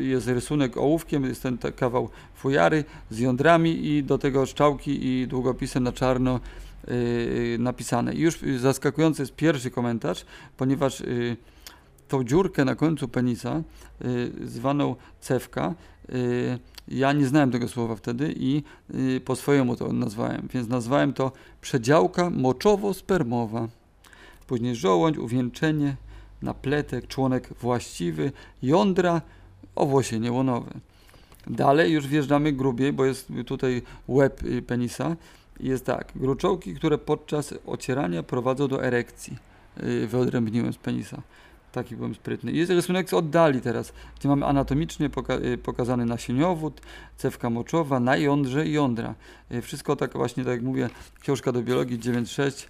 jest 0.00 0.28
rysunek 0.28 0.76
ołówkiem, 0.76 1.24
jest 1.24 1.42
ten 1.42 1.58
kawał 1.76 2.08
fujary 2.34 2.84
z 3.10 3.18
jądrami 3.18 3.86
i 3.86 4.04
do 4.04 4.18
tego 4.18 4.46
szczałki 4.46 5.06
i 5.06 5.26
długopisem 5.26 5.82
na 5.82 5.92
czarno 5.92 6.40
napisane. 7.58 8.14
I 8.14 8.20
już 8.20 8.38
zaskakujący 8.58 9.22
jest 9.22 9.36
pierwszy 9.36 9.70
komentarz, 9.70 10.24
ponieważ 10.56 11.02
tą 12.10 12.24
dziurkę 12.24 12.64
na 12.64 12.74
końcu 12.74 13.08
penisa, 13.08 13.62
y, 14.04 14.48
zwaną 14.48 14.96
cewka, 15.20 15.74
y, 16.14 16.58
ja 16.88 17.12
nie 17.12 17.26
znałem 17.26 17.50
tego 17.50 17.68
słowa 17.68 17.96
wtedy 17.96 18.34
i 18.36 18.62
y, 18.94 19.20
po 19.24 19.36
swojemu 19.36 19.76
to 19.76 19.92
nazwałem, 19.92 20.48
więc 20.54 20.68
nazwałem 20.68 21.12
to 21.12 21.32
przedziałka 21.60 22.30
moczowo-spermowa. 22.30 23.68
Później 24.46 24.76
żołądź, 24.76 25.18
uwieńczenie, 25.18 25.96
napletek, 26.42 27.06
członek 27.06 27.48
właściwy, 27.60 28.32
jądra, 28.62 29.22
owłosienie 29.74 30.32
łonowe. 30.32 30.70
Dalej 31.46 31.92
już 31.92 32.06
wjeżdżamy 32.06 32.52
grubiej, 32.52 32.92
bo 32.92 33.04
jest 33.04 33.28
tutaj 33.46 33.82
łeb 34.08 34.40
penisa. 34.66 35.16
Jest 35.60 35.84
tak, 35.86 36.12
gruczołki, 36.16 36.74
które 36.74 36.98
podczas 36.98 37.54
ocierania 37.66 38.22
prowadzą 38.22 38.68
do 38.68 38.84
erekcji. 38.84 39.36
Wyodrębniłem 40.06 40.72
z 40.72 40.76
penisa. 40.78 41.22
Taki 41.72 41.96
byłem 41.96 42.14
sprytny. 42.14 42.52
Jest 42.52 42.70
rysunek 42.70 43.10
z 43.10 43.14
oddali 43.14 43.60
teraz, 43.60 43.92
gdzie 44.18 44.28
mamy 44.28 44.46
anatomicznie 44.46 45.10
poka 45.10 45.34
y, 45.34 45.58
pokazany 45.58 46.04
nasieniowód, 46.04 46.80
cewka 47.16 47.50
moczowa, 47.50 48.00
na 48.00 48.16
jądrze 48.16 48.66
i 48.66 48.72
jądra. 48.72 49.14
Y, 49.52 49.62
wszystko 49.62 49.96
tak 49.96 50.12
właśnie, 50.12 50.44
tak 50.44 50.52
jak 50.52 50.62
mówię, 50.62 50.90
książka 51.20 51.52
do 51.52 51.62
biologii 51.62 51.98
9.6. 51.98 52.66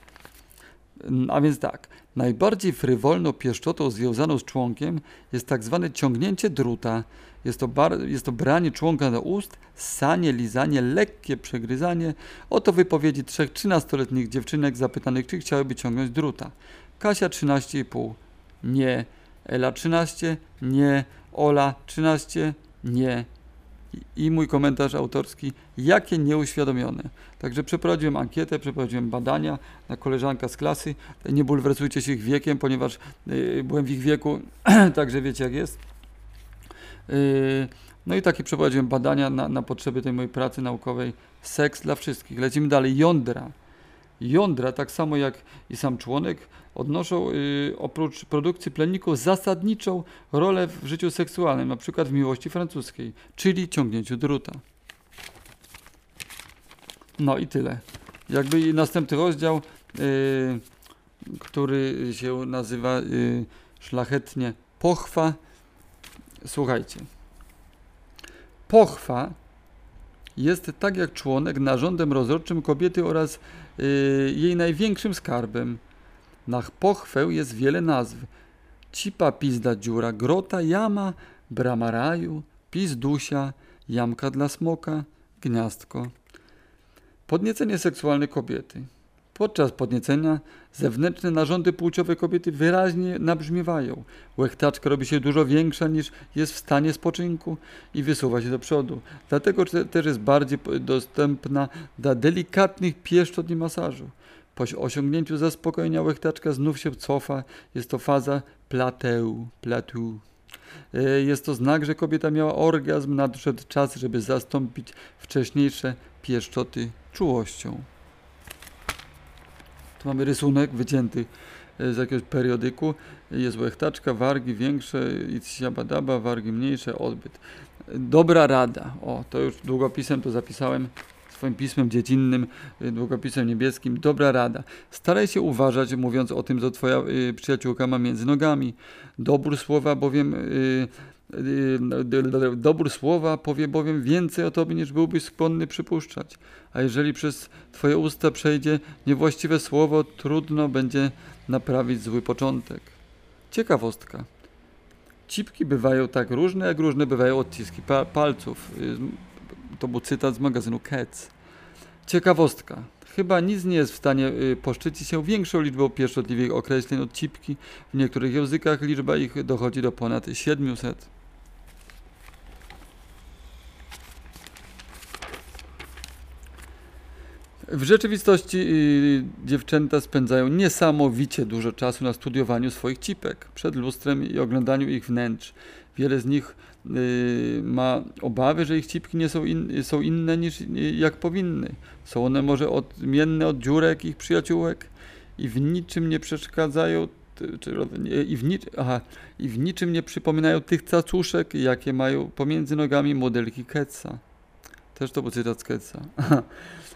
Mm, 1.05 1.31
a 1.31 1.41
więc 1.41 1.59
tak, 1.59 1.89
najbardziej 2.17 2.73
frywolną 2.73 3.33
pieszczotą 3.33 3.91
związaną 3.91 4.39
z 4.39 4.45
członkiem 4.45 5.01
jest 5.33 5.47
tak 5.47 5.65
zwane 5.65 5.91
ciągnięcie 5.91 6.51
druta. 6.51 7.05
Jest 7.45 7.61
to, 7.61 7.69
jest 8.07 8.25
to 8.25 8.33
branie 8.33 8.71
członka 8.71 9.11
do 9.11 9.21
ust, 9.21 9.57
ssanie, 9.75 10.33
lizanie, 10.33 10.81
lekkie 10.81 11.37
przegryzanie. 11.37 12.15
Oto 12.51 12.73
wypowiedzi 12.73 13.25
trzech 13.25 13.53
13-letnich 13.53 14.29
dziewczynek 14.29 14.77
zapytanych, 14.77 15.27
czy 15.27 15.39
chciałyby 15.39 15.75
ciągnąć 15.75 16.11
druta. 16.11 16.51
Kasia 16.99 17.29
13,5 17.29 18.13
nie. 18.65 19.05
Ela 19.47 19.73
13, 19.73 20.37
nie. 20.63 21.05
Ola 21.33 21.75
13, 21.87 22.55
nie. 22.85 23.25
I 24.17 24.31
mój 24.31 24.49
komentarz 24.49 24.95
autorski, 24.95 25.53
jakie 25.79 26.19
nieuświadomione. 26.19 27.03
Także 27.39 27.65
przeprowadziłem 27.65 28.17
ankietę, 28.17 28.59
przeprowadziłem 28.59 29.11
badania 29.11 29.59
na 29.89 29.97
koleżanka 29.97 30.49
z 30.49 30.57
klasy. 30.57 30.95
Nie 31.29 31.45
bulwersujcie 31.45 32.03
się 32.03 32.13
ich 32.13 32.23
wiekiem, 32.23 32.59
ponieważ 32.59 32.99
y, 33.29 33.65
byłem 33.65 33.85
w 33.85 33.91
ich 33.91 34.01
wieku, 34.01 34.41
także 34.95 35.23
wiecie 35.23 35.45
jak 35.45 35.53
jest. 35.53 35.79
Y, 37.11 37.69
no 38.07 38.15
i 38.15 38.23
takie 38.23 38.45
przeprowadziłem 38.45 38.89
badania 38.89 39.31
na, 39.31 39.49
na 39.49 39.63
potrzeby 39.63 40.03
tej 40.03 40.13
mojej 40.13 40.29
pracy 40.29 40.63
naukowej. 40.63 41.13
Seks 41.43 41.83
dla 41.83 41.95
wszystkich. 41.95 42.39
Lecimy 42.39 42.69
dalej. 42.69 42.97
Jądra. 42.97 43.51
Jądra, 44.21 44.73
tak 44.73 44.91
samo 44.91 45.17
jak 45.17 45.43
i 45.71 45.77
sam 45.77 45.99
członek, 45.99 46.39
odnoszą 46.75 47.31
y, 47.31 47.75
oprócz 47.79 48.25
produkcji 48.25 48.73
plemników 48.73 49.19
zasadniczą 49.19 50.03
rolę 50.33 50.67
w 50.67 50.87
życiu 50.87 51.11
seksualnym, 51.11 51.69
na 51.69 51.77
przykład 51.77 52.09
w 52.09 52.13
miłości 52.13 52.51
francuskiej, 52.51 53.13
czyli 53.37 53.69
ciągnięciu 53.69 54.17
druta. 54.17 54.53
No 57.19 57.39
i 57.39 57.47
tyle. 57.47 57.79
Jakby 58.31 58.73
następny 58.75 59.17
rozdział, 59.17 59.61
y, 59.99 60.61
który 61.39 62.09
się 62.13 62.47
nazywa 62.47 62.99
y, 62.99 63.45
szlachetnie 63.81 64.53
pochwa. 64.79 65.35
Słuchajcie. 66.47 67.01
Pochwa 68.69 69.31
jest 70.43 70.73
tak 70.79 70.97
jak 70.97 71.13
członek 71.13 71.59
narządem 71.59 72.13
rozrodczym 72.13 72.63
kobiety 72.63 73.05
oraz 73.05 73.39
y, 73.81 74.33
jej 74.37 74.57
największym 74.57 75.15
skarbem. 75.15 75.79
Na 76.49 76.63
pochwę 76.81 77.25
jest 77.25 77.55
wiele 77.55 77.81
nazw. 77.81 78.17
Cipa, 78.93 79.33
pizda, 79.33 79.77
dziura, 79.77 80.13
grota, 80.13 80.63
jama, 80.63 81.13
brama 81.51 81.91
raju, 81.91 82.43
pizdusia, 82.71 83.53
jamka 83.89 84.31
dla 84.31 84.49
smoka, 84.49 85.05
gniazdko. 85.41 86.07
Podniecenie 87.27 87.79
seksualne 87.79 88.29
kobiety. 88.29 88.83
Podczas 89.35 89.73
podniecenia 89.73 90.41
zewnętrzne 90.73 91.31
narządy 91.31 91.73
płciowe 91.73 92.17
kobiety 92.17 92.53
wyraźnie 92.53 93.19
nabrzmiewają. 93.19 94.05
Łechtaczka 94.37 94.91
robi 94.91 95.07
się 95.07 95.21
dużo 95.21 95.47
większa 95.47 95.89
niż 95.89 96.13
jest 96.37 96.53
w 96.53 96.59
stanie 96.59 96.93
spoczynku 96.93 97.57
i 97.95 98.03
wysuwa 98.03 98.43
się 98.43 98.51
do 98.51 98.59
przodu. 98.59 99.01
Dlatego 99.29 99.65
też 99.65 100.07
jest 100.07 100.19
bardziej 100.21 100.59
dostępna 100.81 101.69
dla 101.99 102.15
delikatnych 102.15 103.03
pieszczot 103.03 103.51
i 103.51 103.57
masażu. 103.57 104.11
Po 104.55 104.65
osiągnięciu 104.79 105.37
zaspokojenia 105.37 106.03
łechtaczka 106.03 106.53
znów 106.53 106.79
się 106.79 106.91
cofa. 106.91 107.45
Jest 107.75 107.91
to 107.91 107.99
faza 107.99 108.43
plateu. 108.69 109.49
platu. 109.61 110.19
E, 110.95 111.03
jest 111.03 111.47
to 111.47 111.55
znak, 111.55 111.85
że 111.85 111.95
kobieta 111.95 112.31
miała 112.31 112.55
orgazm, 112.55 113.15
nadszedł 113.15 113.63
czas, 113.69 113.97
żeby 113.97 114.21
zastąpić 114.21 114.93
wcześniejsze 115.19 115.95
pieszczoty 116.23 116.91
czułością. 117.13 117.83
Tu 120.03 120.09
mamy 120.09 120.25
rysunek 120.25 120.71
wycięty 120.71 121.25
e, 121.81 121.93
z 121.93 121.97
jakiegoś 121.97 122.23
periodyku. 122.23 122.95
Jest 123.31 123.59
łechtaczka, 123.59 124.15
wargi 124.15 124.55
większe, 124.55 125.11
siabadaba, 125.43 126.19
wargi 126.19 126.53
mniejsze, 126.53 126.99
odbyt. 126.99 127.39
Dobra 127.95 128.47
rada. 128.47 128.95
O, 129.03 129.25
to 129.31 129.39
już 129.39 129.55
długopisem 129.65 130.23
to 130.23 130.31
zapisałem 130.31 130.89
swoim 131.41 131.55
pismem 131.55 131.91
dziecinnym, 131.91 132.47
y, 132.83 132.93
długopisem 132.93 133.49
niebieskim, 133.49 134.01
dobra 134.01 134.33
rada. 134.33 134.63
Staraj 134.91 135.27
się 135.27 135.41
uważać, 135.41 135.95
mówiąc 135.95 136.33
o 136.33 136.43
tym, 136.43 136.61
co 136.61 136.71
twoja 136.71 137.03
y, 137.09 137.35
przyjaciółka 137.35 137.87
ma 137.87 137.99
między 137.99 138.27
nogami. 138.27 138.75
Dobór 139.19 139.57
słowa 139.57 139.95
bowiem... 139.95 140.35
Y 140.35 140.89
dobór 142.57 142.91
słowa 142.91 143.37
powie 143.37 143.69
bowiem 143.69 144.03
więcej 144.03 144.45
o 144.45 144.51
tobie, 144.51 144.75
niż 144.75 144.93
byłbyś 144.93 145.23
skłonny 145.23 145.67
przypuszczać. 145.67 146.39
A 146.73 146.83
jeżeli 146.83 147.13
przez 147.13 147.49
twoje 147.73 147.99
usta 147.99 148.31
przejdzie 148.31 148.81
niewłaściwe 149.07 149.61
słowo, 149.61 150.05
trudno 150.05 150.69
będzie 150.69 151.11
naprawić 151.49 152.03
zły 152.03 152.23
początek. 152.23 152.81
Ciekawostka. 153.51 154.25
Cipki 155.29 155.65
bywają 155.65 156.09
tak 156.09 156.31
różne, 156.31 156.67
jak 156.67 156.79
różne 156.79 157.07
bywają 157.07 157.39
odciski 157.39 157.83
pa 157.83 158.05
palców. 158.05 158.71
To 159.79 159.89
był 159.89 160.01
cytat 160.01 160.35
z 160.35 160.39
magazynu 160.39 160.81
Cats. 160.81 161.31
Ciekawostka. 162.07 162.83
Chyba 163.17 163.41
nic 163.41 163.65
nie 163.65 163.77
jest 163.77 163.93
w 163.93 163.97
stanie 163.97 164.29
y, 164.29 164.57
poszczycić 164.63 165.09
się 165.09 165.25
większą 165.25 165.61
liczbą 165.61 165.91
pieszczotliwych 165.91 166.55
określeń 166.55 167.01
od 167.01 167.13
cipki. 167.13 167.57
W 167.95 167.97
niektórych 167.97 168.35
językach 168.35 168.83
liczba 168.83 169.17
ich 169.17 169.45
dochodzi 169.45 169.83
do 169.83 169.93
ponad 169.93 170.27
700. 170.33 171.20
W 177.71 177.83
rzeczywistości 177.83 178.59
y, 178.59 179.25
dziewczęta 179.45 180.01
spędzają 180.01 180.49
niesamowicie 180.49 181.47
dużo 181.47 181.73
czasu 181.73 182.05
na 182.05 182.13
studiowaniu 182.13 182.71
swoich 182.71 182.99
cipek 182.99 183.49
przed 183.55 183.77
lustrem 183.77 184.25
i 184.25 184.39
oglądaniu 184.39 184.89
ich 184.89 185.07
wnętrz. 185.07 185.55
Wiele 185.97 186.21
z 186.21 186.27
nich 186.27 186.55
y, 186.87 187.61
ma 187.65 188.03
obawy, 188.23 188.65
że 188.65 188.79
ich 188.79 188.87
cipki 188.87 189.17
nie 189.17 189.29
są, 189.29 189.45
in, 189.45 189.85
są 189.85 190.01
inne 190.01 190.37
niż 190.37 190.61
y, 190.61 190.67
jak 190.97 191.17
powinny. 191.17 191.75
Są 192.05 192.27
one 192.27 192.43
może 192.43 192.71
odmienne 192.71 193.47
od 193.47 193.59
dziurek 193.59 194.05
ich 194.05 194.17
przyjaciółek 194.17 194.87
i 195.39 195.49
w 195.49 195.61
niczym 195.61 196.09
nie 196.09 196.21
przeszkadzają 196.21 197.09
i, 198.27 198.37
w 198.37 198.45
nic, 198.45 198.63
aha, 198.77 199.01
i 199.39 199.49
w 199.49 199.59
niczym 199.59 199.93
nie 199.93 200.03
przypominają 200.03 200.61
tych 200.61 200.83
cacuszek, 200.83 201.55
jakie 201.55 201.93
mają 201.93 202.31
pomiędzy 202.31 202.77
nogami 202.77 203.15
modelki 203.15 203.65
Ketsa. 203.65 204.19
Też 204.95 205.11
to 205.11 205.23
był 205.23 205.31
cytat 205.31 205.61
z 205.61 205.65
Ketsa. 205.65 206.01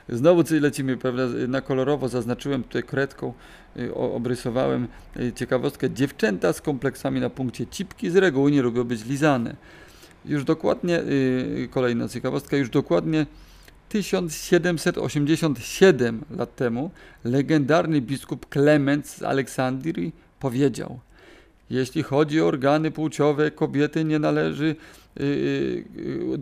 Znowu 0.08 0.42
lecimy, 0.50 0.96
prawda, 0.96 1.22
na 1.48 1.60
kolorowo 1.60 2.08
zaznaczyłem 2.08 2.62
tutaj 2.62 2.82
kredką, 2.82 3.32
y, 3.76 3.94
obrysowałem 3.94 4.88
y, 5.16 5.32
ciekawostkę. 5.32 5.90
Dziewczęta 5.90 6.52
z 6.52 6.60
kompleksami 6.60 7.20
na 7.20 7.30
punkcie 7.30 7.66
cipki 7.66 8.10
z 8.10 8.16
reguły 8.16 8.50
nie 8.50 8.62
lubią 8.62 8.84
być 8.84 9.04
lizane. 9.04 9.56
Już 10.24 10.44
dokładnie, 10.44 11.00
y, 11.00 11.68
kolejna 11.70 12.08
ciekawostka, 12.08 12.56
już 12.56 12.70
dokładnie 12.70 13.26
1787 13.88 16.24
lat 16.30 16.56
temu 16.56 16.90
legendarny 17.24 18.00
biskup 18.00 18.48
Klement 18.48 19.08
z 19.08 19.22
Aleksandrii 19.22 20.12
powiedział 20.40 21.00
jeśli 21.70 22.02
chodzi 22.02 22.40
o 22.40 22.46
organy 22.46 22.90
płciowe 22.90 23.50
kobiety 23.50 24.04
nie 24.04 24.18
należy 24.18 24.76
y, 25.20 25.22
y, 25.22 25.84
y, 25.98 26.38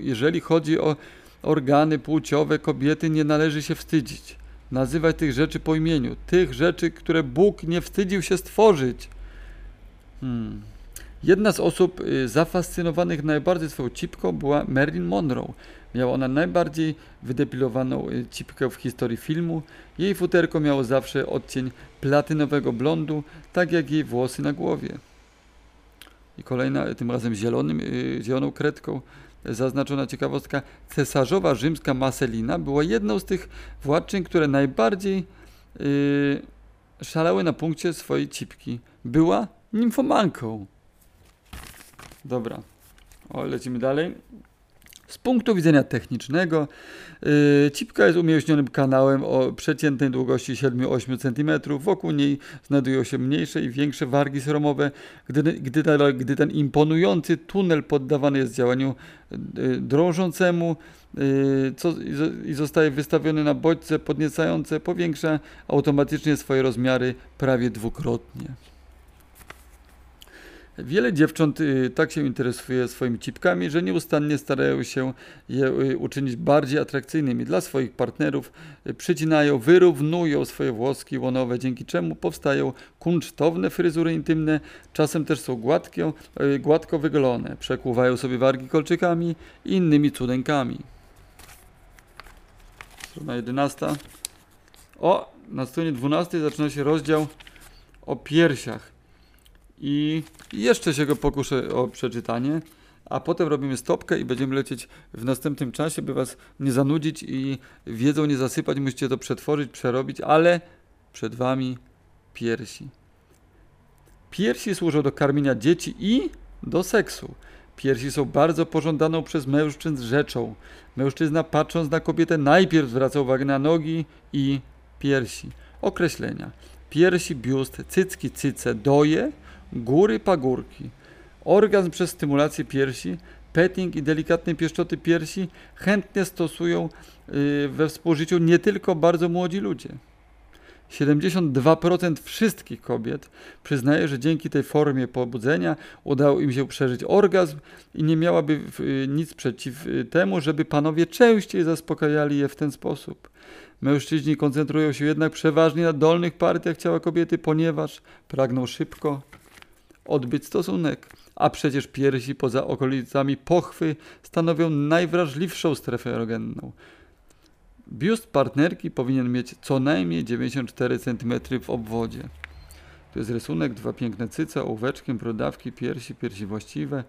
jeżeli 0.00 0.40
chodzi 0.40 0.78
o 0.78 0.96
organy 1.44 1.98
płciowe 1.98 2.58
kobiety 2.58 3.10
nie 3.10 3.24
należy 3.24 3.62
się 3.62 3.74
wstydzić. 3.74 4.36
Nazywać 4.70 5.16
tych 5.16 5.32
rzeczy 5.32 5.60
po 5.60 5.74
imieniu. 5.74 6.16
Tych 6.26 6.54
rzeczy, 6.54 6.90
które 6.90 7.22
Bóg 7.22 7.62
nie 7.62 7.80
wstydził 7.80 8.22
się 8.22 8.36
stworzyć. 8.36 9.08
Hmm. 10.20 10.62
Jedna 11.24 11.52
z 11.52 11.60
osób 11.60 12.00
y, 12.00 12.28
zafascynowanych 12.28 13.24
najbardziej 13.24 13.70
swoją 13.70 13.90
cipką 13.90 14.32
była 14.32 14.64
Marilyn 14.68 15.04
Monroe. 15.04 15.52
Miała 15.94 16.12
ona 16.12 16.28
najbardziej 16.28 16.94
wydepilowaną 17.22 18.10
y, 18.10 18.26
cipkę 18.30 18.70
w 18.70 18.74
historii 18.74 19.16
filmu. 19.16 19.62
Jej 19.98 20.14
futerko 20.14 20.60
miało 20.60 20.84
zawsze 20.84 21.26
odcień 21.26 21.70
platynowego 22.00 22.72
blondu, 22.72 23.24
tak 23.52 23.72
jak 23.72 23.90
jej 23.90 24.04
włosy 24.04 24.42
na 24.42 24.52
głowie. 24.52 24.98
I 26.38 26.42
kolejna, 26.42 26.94
tym 26.94 27.10
razem 27.10 27.34
zielonym, 27.34 27.80
y, 27.80 28.18
zieloną 28.22 28.52
kredką 28.52 28.96
y, 28.96 29.00
zaznaczona 29.44 30.06
ciekawostka. 30.06 30.62
Cesarzowa 30.88 31.54
rzymska 31.54 31.94
Marcelina 31.94 32.58
była 32.58 32.82
jedną 32.82 33.18
z 33.18 33.24
tych 33.24 33.48
władczyń, 33.82 34.24
które 34.24 34.48
najbardziej 34.48 35.26
y, 35.80 36.42
szalały 37.02 37.44
na 37.44 37.52
punkcie 37.52 37.92
swojej 37.92 38.28
cipki. 38.28 38.80
Była 39.04 39.48
nimfomanką. 39.72 40.66
Dobra, 42.24 42.62
o, 43.30 43.44
lecimy 43.44 43.78
dalej. 43.78 44.14
Z 45.08 45.18
punktu 45.18 45.54
widzenia 45.54 45.82
technicznego, 45.82 46.68
yy, 47.22 47.70
cipka 47.70 48.06
jest 48.06 48.18
umięśnionym 48.18 48.68
kanałem 48.68 49.24
o 49.24 49.52
przeciętnej 49.52 50.10
długości 50.10 50.52
7-8 50.52 51.18
cm. 51.18 51.78
Wokół 51.78 52.10
niej 52.10 52.38
znajdują 52.66 53.04
się 53.04 53.18
mniejsze 53.18 53.62
i 53.62 53.70
większe 53.70 54.06
wargi 54.06 54.40
sromowe. 54.40 54.90
Gdy, 55.28 55.42
gdy, 55.42 55.82
gdy 56.14 56.36
ten 56.36 56.50
imponujący 56.50 57.36
tunel 57.36 57.82
poddawany 57.82 58.38
jest 58.38 58.54
działaniu 58.54 58.94
yy, 59.30 59.38
drążącemu 59.80 60.76
yy, 61.14 61.74
co, 61.76 61.94
i 62.44 62.54
zostaje 62.54 62.90
wystawiony 62.90 63.44
na 63.44 63.54
bodźce 63.54 63.98
podniecające, 63.98 64.80
powiększa 64.80 65.40
automatycznie 65.68 66.36
swoje 66.36 66.62
rozmiary 66.62 67.14
prawie 67.38 67.70
dwukrotnie. 67.70 68.73
Wiele 70.78 71.12
dziewcząt 71.12 71.60
y, 71.60 71.90
tak 71.94 72.12
się 72.12 72.26
interesuje 72.26 72.88
swoimi 72.88 73.18
cipkami, 73.18 73.70
że 73.70 73.82
nieustannie 73.82 74.38
starają 74.38 74.82
się 74.82 75.12
je 75.48 75.66
y, 75.66 75.98
uczynić 75.98 76.36
bardziej 76.36 76.78
atrakcyjnymi 76.78 77.44
dla 77.44 77.60
swoich 77.60 77.92
partnerów. 77.92 78.52
Y, 78.86 78.94
Przycinają, 78.94 79.58
wyrównują 79.58 80.44
swoje 80.44 80.72
włoski 80.72 81.18
łonowe, 81.18 81.58
dzięki 81.58 81.84
czemu 81.84 82.16
powstają 82.16 82.72
kunsztowne 82.98 83.70
fryzury 83.70 84.12
intymne. 84.12 84.60
Czasem 84.92 85.24
też 85.24 85.40
są 85.40 85.56
gładkie, 85.56 86.12
gładko 86.60 86.98
wygolone. 86.98 87.56
Przekłuwają 87.60 88.16
sobie 88.16 88.38
wargi 88.38 88.68
kolczykami 88.68 89.36
i 89.64 89.72
innymi 89.72 90.12
cudenkami. 90.12 90.78
Strona 93.10 93.36
11. 93.36 93.86
O, 94.98 95.32
na 95.48 95.66
stronie 95.66 95.92
12 95.92 96.40
zaczyna 96.40 96.70
się 96.70 96.84
rozdział 96.84 97.26
o 98.06 98.16
piersiach. 98.16 98.93
I 99.78 100.22
jeszcze 100.52 100.94
się 100.94 101.06
go 101.06 101.16
pokuszę 101.16 101.68
o 101.68 101.88
przeczytanie, 101.88 102.60
a 103.04 103.20
potem 103.20 103.48
robimy 103.48 103.76
stopkę 103.76 104.18
i 104.18 104.24
będziemy 104.24 104.54
lecieć 104.54 104.88
w 105.14 105.24
następnym 105.24 105.72
czasie, 105.72 106.02
by 106.02 106.14
was 106.14 106.36
nie 106.60 106.72
zanudzić 106.72 107.22
i 107.22 107.58
wiedzą 107.86 108.24
nie 108.26 108.36
zasypać. 108.36 108.80
Musicie 108.80 109.08
to 109.08 109.18
przetworzyć, 109.18 109.70
przerobić, 109.70 110.20
ale 110.20 110.60
przed 111.12 111.34
wami 111.34 111.78
piersi. 112.34 112.88
Piersi 114.30 114.74
służą 114.74 115.02
do 115.02 115.12
karmienia 115.12 115.54
dzieci 115.54 115.94
i 115.98 116.30
do 116.62 116.82
seksu. 116.82 117.34
Piersi 117.76 118.12
są 118.12 118.24
bardzo 118.24 118.66
pożądaną 118.66 119.22
przez 119.22 119.46
mężczyzn 119.46 120.02
rzeczą. 120.02 120.54
Mężczyzna 120.96 121.44
patrząc 121.44 121.90
na 121.90 122.00
kobietę 122.00 122.38
najpierw 122.38 122.88
zwraca 122.88 123.20
uwagę 123.20 123.44
na 123.44 123.58
nogi 123.58 124.04
i 124.32 124.60
piersi. 124.98 125.50
Określenia. 125.82 126.50
Piersi, 126.90 127.34
biust, 127.36 127.82
cycki, 127.88 128.30
cyce, 128.30 128.74
doje, 128.74 129.32
góry, 129.74 130.20
pagórki. 130.20 130.90
Orgazm 131.44 131.90
przez 131.90 132.10
stymulację 132.10 132.64
piersi, 132.64 133.16
petting 133.52 133.96
i 133.96 134.02
delikatne 134.02 134.54
pieszczoty 134.54 134.96
piersi 134.96 135.48
chętnie 135.74 136.24
stosują 136.24 136.88
y, 137.28 137.68
we 137.68 137.88
współżyciu 137.88 138.38
nie 138.38 138.58
tylko 138.58 138.94
bardzo 138.94 139.28
młodzi 139.28 139.58
ludzie. 139.58 139.88
72% 140.90 142.22
wszystkich 142.22 142.80
kobiet 142.80 143.30
przyznaje, 143.62 144.08
że 144.08 144.18
dzięki 144.18 144.50
tej 144.50 144.62
formie 144.62 145.08
pobudzenia 145.08 145.76
udało 146.04 146.40
im 146.40 146.52
się 146.52 146.68
przeżyć 146.68 147.04
orgazm 147.06 147.56
i 147.94 148.02
nie 148.02 148.16
miałaby 148.16 148.60
y, 148.80 149.06
nic 149.08 149.34
przeciw 149.34 149.86
y, 149.86 150.04
temu, 150.04 150.40
żeby 150.40 150.64
panowie 150.64 151.06
częściej 151.06 151.62
zaspokajali 151.62 152.38
je 152.38 152.48
w 152.48 152.56
ten 152.56 152.72
sposób. 152.72 153.28
Mężczyźni 153.80 154.36
koncentrują 154.36 154.92
się 154.92 155.04
jednak 155.04 155.32
przeważnie 155.32 155.82
na 155.82 155.92
dolnych 155.92 156.34
partiach 156.34 156.76
ciała 156.76 157.00
kobiety, 157.00 157.38
ponieważ 157.38 158.02
pragną 158.28 158.66
szybko 158.66 159.22
odbyć 160.04 160.46
stosunek, 160.46 161.08
a 161.36 161.50
przecież 161.50 161.86
piersi 161.86 162.34
poza 162.34 162.66
okolicami 162.66 163.36
pochwy 163.36 163.96
stanowią 164.22 164.70
najwrażliwszą 164.70 165.74
strefę 165.74 166.14
erogenną. 166.14 166.72
Biust 167.92 168.26
partnerki 168.26 168.90
powinien 168.90 169.32
mieć 169.32 169.54
co 169.62 169.80
najmniej 169.80 170.24
94 170.24 170.98
cm 170.98 171.34
w 171.62 171.70
obwodzie. 171.70 172.28
Tu 173.12 173.18
jest 173.18 173.30
rysunek, 173.30 173.74
dwa 173.74 173.92
piękne 173.92 174.28
cyce, 174.28 174.62
ołóweczkiem, 174.62 175.18
brodawki, 175.18 175.72
piersi, 175.72 176.14
piersi 176.14 176.46
właściwe, 176.46 177.04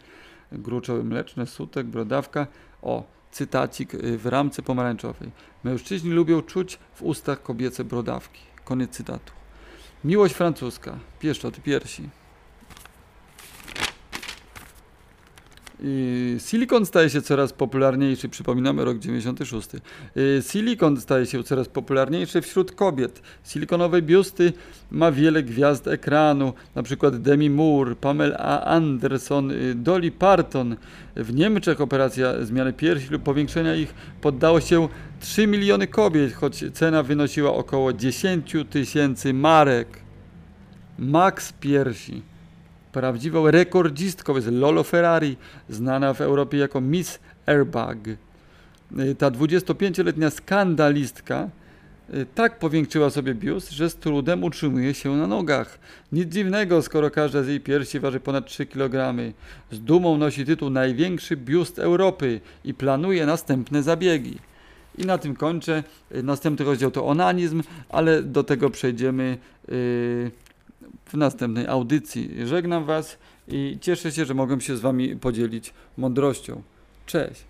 gruczoły 0.51 1.03
mleczne, 1.03 1.45
sutek, 1.45 1.87
brodawka. 1.87 2.47
O, 2.81 3.03
cytacik 3.31 3.93
y, 3.93 4.17
w 4.17 4.25
ramce 4.25 4.61
pomarańczowej. 4.61 5.31
Mężczyźni 5.63 6.11
lubią 6.11 6.41
czuć 6.41 6.79
w 6.95 7.01
ustach 7.01 7.43
kobiece 7.43 7.83
brodawki. 7.83 8.41
Koniec 8.63 8.91
cytatu. 8.91 9.33
Miłość 10.03 10.33
francuska, 10.33 10.99
pieszczoty 11.19 11.61
piersi. 11.61 12.09
Silikon 16.37 16.85
staje 16.85 17.09
się 17.09 17.21
coraz 17.21 17.53
popularniejszy, 17.53 18.29
przypominamy 18.29 18.85
rok 18.85 18.99
96. 18.99 19.69
Y, 20.17 20.41
Silikon 20.41 21.01
staje 21.01 21.25
się 21.25 21.43
coraz 21.43 21.69
popularniejszy 21.69 22.41
wśród 22.41 22.71
kobiet. 22.71 23.21
Silikonowe 23.43 24.01
biusty 24.01 24.53
ma 24.91 25.11
wiele 25.11 25.43
gwiazd 25.43 25.87
ekranu, 25.87 26.53
na 26.75 26.83
przykład 26.83 27.21
Demi 27.21 27.49
Moore, 27.49 27.95
Pamela 27.95 28.65
Anderson, 28.65 29.51
y, 29.51 29.75
Dolly 29.75 30.11
Parton. 30.11 30.75
W 31.15 31.33
Niemczech 31.33 31.81
operacja 31.81 32.45
zmiany 32.45 32.73
piersi 32.73 33.09
lub 33.09 33.23
powiększenia 33.23 33.75
ich 33.75 33.93
poddało 34.21 34.61
się 34.61 34.89
3 35.19 35.47
miliony 35.47 35.87
kobiet, 35.87 36.33
choć 36.33 36.63
cena 36.73 37.03
wynosiła 37.03 37.53
około 37.53 37.93
10 37.93 38.53
tysięcy 38.69 39.33
marek. 39.33 39.87
Max 40.99 41.53
piersi. 41.53 42.34
Prawdziwą 42.95 43.51
rekordzistką 43.51 44.35
jest 44.35 44.47
Lolo 44.51 44.83
Ferrari, 44.83 45.37
znana 45.69 46.13
w 46.13 46.21
Europie 46.21 46.57
jako 46.57 46.81
Miss 46.81 47.19
Airbag. 47.45 47.97
Y, 48.07 49.15
Ta 49.15 49.31
25-letnia 49.31 50.29
skandalistka 50.29 51.49
y, 52.13 52.25
tak 52.35 52.59
powiększyła 52.59 53.09
sobie 53.09 53.33
biust, 53.35 53.71
że 53.71 53.89
z 53.89 53.95
trudem 53.95 54.43
utrzymuje 54.43 54.93
się 54.93 55.15
na 55.15 55.27
nogach. 55.27 55.79
Nic 56.11 56.33
dziwnego, 56.33 56.81
skoro 56.81 57.11
każda 57.11 57.43
z 57.43 57.47
jej 57.47 57.59
piersi 57.59 57.99
waży 57.99 58.19
ponad 58.19 58.45
3 58.45 58.65
kg. 58.65 59.15
Z 59.71 59.79
dumą 59.79 60.17
nosi 60.17 60.45
tytuł 60.45 60.69
największy 60.69 61.37
biust 61.37 61.79
Europy 61.79 62.39
i 62.63 62.73
planuje 62.73 63.25
następne 63.25 63.83
zabiegi. 63.83 64.37
I 64.97 65.05
na 65.05 65.17
tym 65.17 65.35
kończę. 65.35 65.83
Y, 66.15 66.23
Następny 66.23 66.65
rozdział 66.65 66.91
to 66.91 67.05
onanizm, 67.05 67.63
ale 67.89 68.23
do 68.23 68.43
tego 68.43 68.69
przejdziemy 68.69 69.37
y, 69.69 70.31
w 71.05 71.13
następnej 71.13 71.67
audycji. 71.67 72.47
Żegnam 72.47 72.85
Was 72.85 73.17
i 73.47 73.77
cieszę 73.81 74.11
się, 74.11 74.25
że 74.25 74.33
mogłem 74.33 74.61
się 74.61 74.77
z 74.77 74.79
Wami 74.79 75.15
podzielić 75.15 75.73
mądrością. 75.97 76.61
Cześć! 77.05 77.45